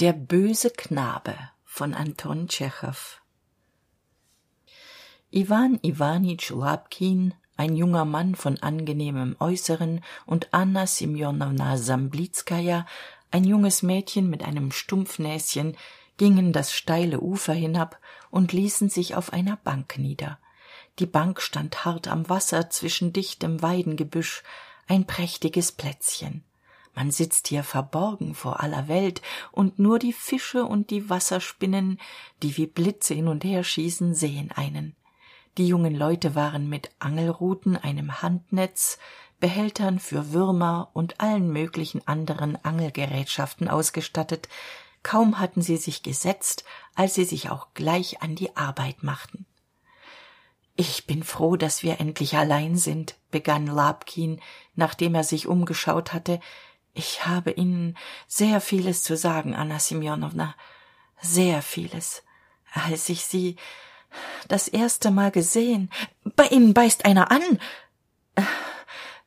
[0.00, 1.34] Der böse Knabe
[1.64, 3.20] von Anton Tschechow
[5.32, 12.86] Iwan Iwanitsch Lapkin, ein junger Mann von angenehmem Äußeren, und Anna Semjonowna Samblizkaja,
[13.32, 15.76] ein junges Mädchen mit einem Stumpfnäschen,
[16.16, 17.98] gingen das steile Ufer hinab
[18.30, 20.38] und ließen sich auf einer Bank nieder.
[21.00, 24.44] Die Bank stand hart am Wasser zwischen dichtem Weidengebüsch,
[24.86, 26.44] ein prächtiges Plätzchen
[26.98, 32.00] man sitzt hier verborgen vor aller welt und nur die fische und die wasserspinnen
[32.42, 34.96] die wie blitze hin und her schießen sehen einen.
[35.58, 38.98] Die jungen leute waren mit angelruten einem handnetz
[39.38, 44.48] behältern für würmer und allen möglichen anderen angelgerätschaften ausgestattet.
[45.04, 46.64] Kaum hatten sie sich gesetzt
[46.96, 49.46] als sie sich auch gleich an die arbeit machten.
[50.74, 54.40] Ich bin froh dass wir endlich allein sind begann labkin
[54.74, 56.40] nachdem er sich umgeschaut hatte
[56.98, 57.96] ich habe ihnen
[58.26, 60.54] sehr vieles zu sagen anna semjonowna
[61.20, 62.22] sehr vieles.
[62.72, 63.56] Als ich sie
[64.48, 65.90] das erste mal gesehen.
[66.36, 67.42] Bei ihnen beißt einer an.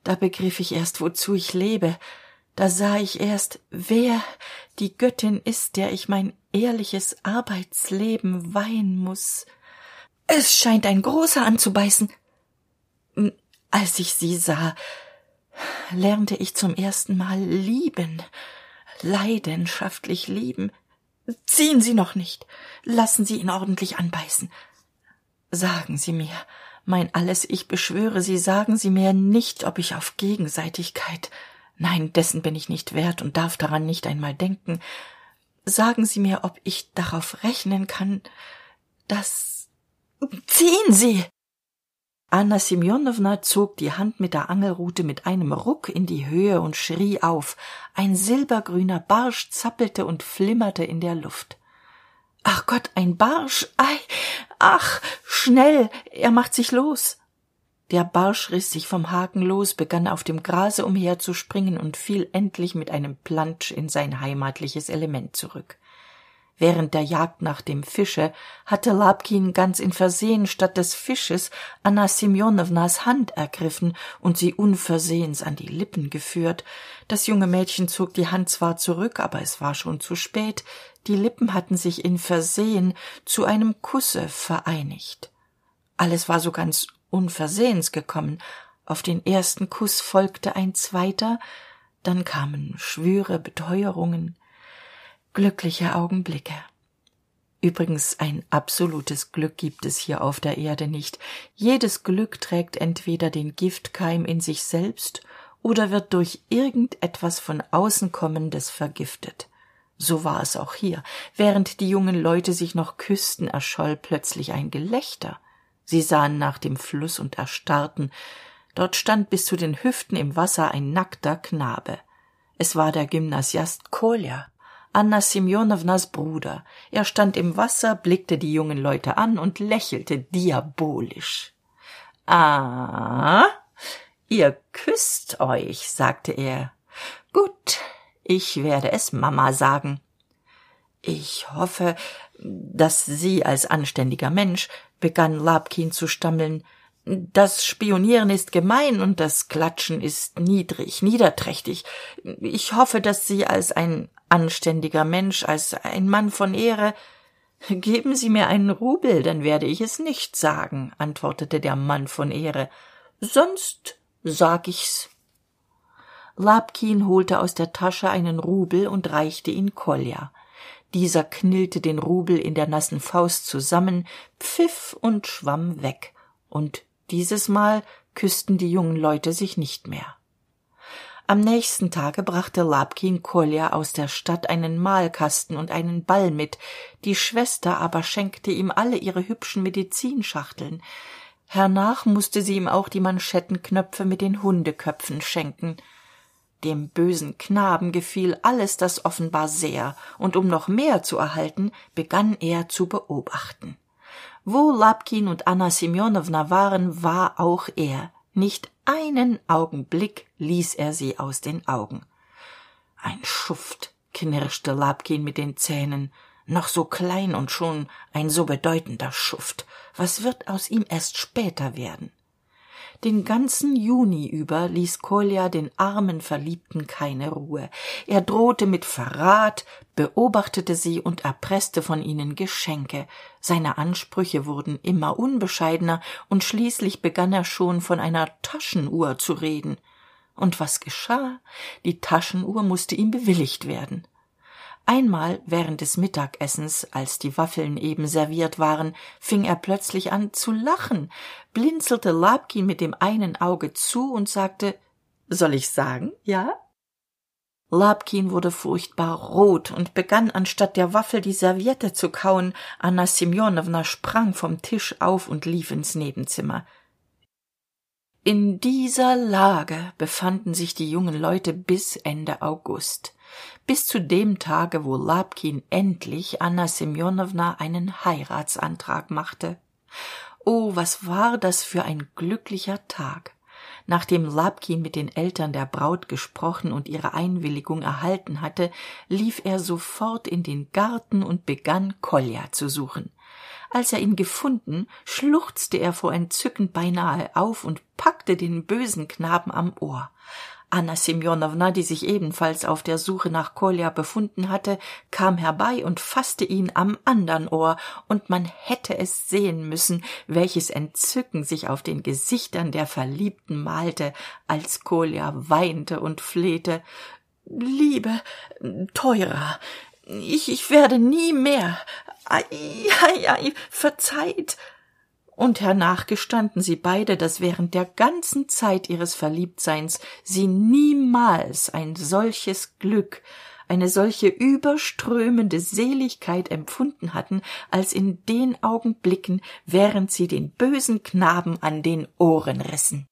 [0.03, 1.97] Da begriff ich erst wozu ich lebe.
[2.55, 4.21] Da sah ich erst wer
[4.79, 9.45] die göttin ist der ich mein ehrliches arbeitsleben weihen muss
[10.33, 12.09] es scheint ein großer anzubeißen.
[13.69, 14.75] Als ich sie sah
[15.91, 18.21] lernte ich zum erstenmal lieben
[19.03, 20.71] leidenschaftlich lieben.
[21.45, 22.45] Ziehen sie noch nicht.
[22.83, 24.51] Lassen sie ihn ordentlich anbeißen.
[25.51, 26.31] Sagen sie mir
[26.83, 31.29] mein alles ich beschwöre sie sagen sie mir nicht ob ich auf gegenseitigkeit
[31.77, 34.79] nein dessen bin ich nicht wert und darf daran nicht einmal denken.
[35.63, 38.21] Sagen sie mir ob ich darauf rechnen kann
[39.07, 39.69] dass
[40.47, 41.23] ziehen sie
[42.31, 46.75] anna semjonowna zog die hand mit der angelrute mit einem ruck in die höhe und
[46.75, 47.57] schrie auf.
[47.93, 51.57] Ein silbergrüner barsch zappelte und flimmerte in der luft.
[52.43, 53.67] Ach gott ein barsch?
[53.77, 53.97] Ei
[54.59, 57.17] ach schnell er macht sich los.
[57.91, 62.73] Der barsch riß sich vom haken los begann auf dem grase umherzuspringen und fiel endlich
[62.73, 65.77] mit einem plantsch in sein heimatliches element zurück
[66.57, 68.33] während der jagd nach dem fische
[68.65, 71.49] hatte labkin ganz in versehen statt des fisches
[71.83, 76.63] anna semjonownas hand ergriffen und sie unversehens an die lippen geführt.
[77.07, 80.63] Das junge mädchen zog die hand zwar zurück aber es war schon zu spät.
[81.07, 82.93] Die lippen hatten sich in versehen
[83.25, 85.31] zu einem kusse vereinigt.
[85.97, 88.37] Alles war so ganz unversehens gekommen.
[88.85, 91.39] Auf den ersten kuß folgte ein zweiter.
[92.03, 94.35] Dann kamen schwüre beteuerungen
[95.33, 96.53] glückliche augenblicke.
[97.61, 101.19] Übrigens ein absolutes glück gibt es hier auf der erde nicht.
[101.55, 105.21] Jedes glück trägt entweder den giftkeim in sich selbst
[105.61, 109.47] oder wird durch irgend etwas von außen kommendes vergiftet.
[109.97, 111.03] So war es auch hier.
[111.35, 115.39] Während die jungen leute sich noch küßten erscholl plötzlich ein gelächter.
[115.85, 118.11] Sie sahen nach dem fluß und erstarrten.
[118.73, 121.99] Dort stand bis zu den hüften im wasser ein nackter knabe.
[122.57, 124.50] Es war der gymnasiast kolja
[124.93, 126.65] anna semjonownas bruder.
[126.91, 131.53] Er stand im wasser blickte die jungen leute an und lächelte diabolisch.
[132.25, 133.45] Ah
[134.27, 136.71] ihr küßt euch sagte er.
[137.33, 137.79] Gut
[138.23, 139.99] ich werde es mama sagen.
[141.01, 141.95] Ich hoffe
[142.43, 144.67] dass sie als anständiger mensch
[144.99, 146.63] begann labkin zu stammeln
[147.05, 151.83] das spionieren ist gemein und das klatschen ist niedrig niederträchtig.
[152.39, 156.93] Ich hoffe dass sie als ein anständiger mensch als ein mann von ehre
[157.69, 162.31] geben sie mir einen rubel dann werde ich es nicht sagen antwortete der mann von
[162.31, 162.69] ehre.
[163.19, 165.09] Sonst sag ich's.
[166.37, 170.31] Labkin holte aus der tasche einen rubel und reichte ihn kolja.
[170.93, 174.07] Dieser knillte den rubel in der nassen faust zusammen
[174.39, 176.13] pfiff und schwamm weg
[176.49, 177.83] und dieses mal
[178.15, 180.15] küßten die jungen leute sich nicht mehr.
[181.27, 186.57] Am nächsten tage brachte labkin kolja aus der stadt einen malkasten und einen ball mit.
[187.05, 190.83] Die schwester aber schenkte ihm alle ihre hübschen medizinschachteln.
[191.47, 195.77] Hernach musste sie ihm auch die manschettenknöpfe mit den hundeköpfen schenken.
[196.65, 202.35] Dem bösen knaben gefiel alles das offenbar sehr und um noch mehr zu erhalten begann
[202.39, 203.77] er zu beobachten
[204.45, 208.11] wo labkin und anna semjonowna waren war auch er.
[208.33, 212.05] Nicht einen augenblick ließ er sie aus den augen.
[213.01, 216.13] Ein schuft knirschte labkin mit den zähnen.
[216.45, 219.65] Noch so klein und schon ein so bedeutender schuft.
[219.95, 222.11] Was wird aus ihm erst später werden
[223.03, 227.69] den ganzen juni über ließ kolja den armen verliebten keine ruhe.
[228.05, 229.65] Er drohte mit verrat
[229.95, 233.07] beobachtete sie und erpreßte von ihnen geschenke.
[233.39, 239.77] Seine ansprüche wurden immer unbescheidener und schließlich begann er schon von einer taschenuhr zu reden.
[240.35, 241.39] Und was geschah?
[241.85, 244.05] Die taschenuhr musste ihm bewilligt werden
[244.91, 250.51] einmal während des mittagessens als die waffeln eben serviert waren fing er plötzlich an zu
[250.51, 251.09] lachen
[251.53, 254.75] blinzelte labkin mit dem einen auge zu und sagte
[255.29, 256.53] soll ich sagen ja?
[257.73, 262.53] Labkin wurde furchtbar rot und begann anstatt der waffel die serviette zu kauen.
[262.79, 266.65] Anna semjonowna sprang vom tisch auf und lief ins nebenzimmer
[268.23, 273.15] in dieser lage befanden sich die jungen leute bis ende august.
[273.65, 279.57] Bis zu dem tage wo labkin endlich anna semjonowna einen heiratsantrag machte.
[280.45, 283.33] O was war das für ein glücklicher tag.
[283.87, 288.69] Nachdem labkin mit den eltern der braut gesprochen und ihre einwilligung erhalten hatte
[289.07, 293.11] lief er sofort in den garten und begann kolja zu suchen
[293.71, 299.51] als er ihn gefunden schluchzte er vor entzücken beinahe auf und packte den bösen knaben
[299.51, 300.11] am ohr.
[300.73, 304.79] Anna semjonowna die sich ebenfalls auf der suche nach kolja befunden hatte
[305.11, 307.75] kam herbei und fasste ihn am andern ohr
[308.07, 314.13] und man hätte es sehen müssen welches entzücken sich auf den gesichtern der verliebten malte
[314.47, 316.81] als kolja weinte und flehte
[317.45, 318.21] liebe
[318.93, 319.59] teurer
[320.05, 321.77] ich, ich werde nie mehr.
[322.25, 322.43] Ei,
[323.03, 324.57] ei, ei, verzeiht.
[325.35, 331.95] Und hernach gestanden sie beide dass während der ganzen zeit ihres verliebtseins sie niemals ein
[331.95, 333.23] solches glück
[333.67, 341.57] eine solche überströmende seligkeit empfunden hatten als in den augenblicken während sie den bösen knaben
[341.63, 343.07] an den ohren rissen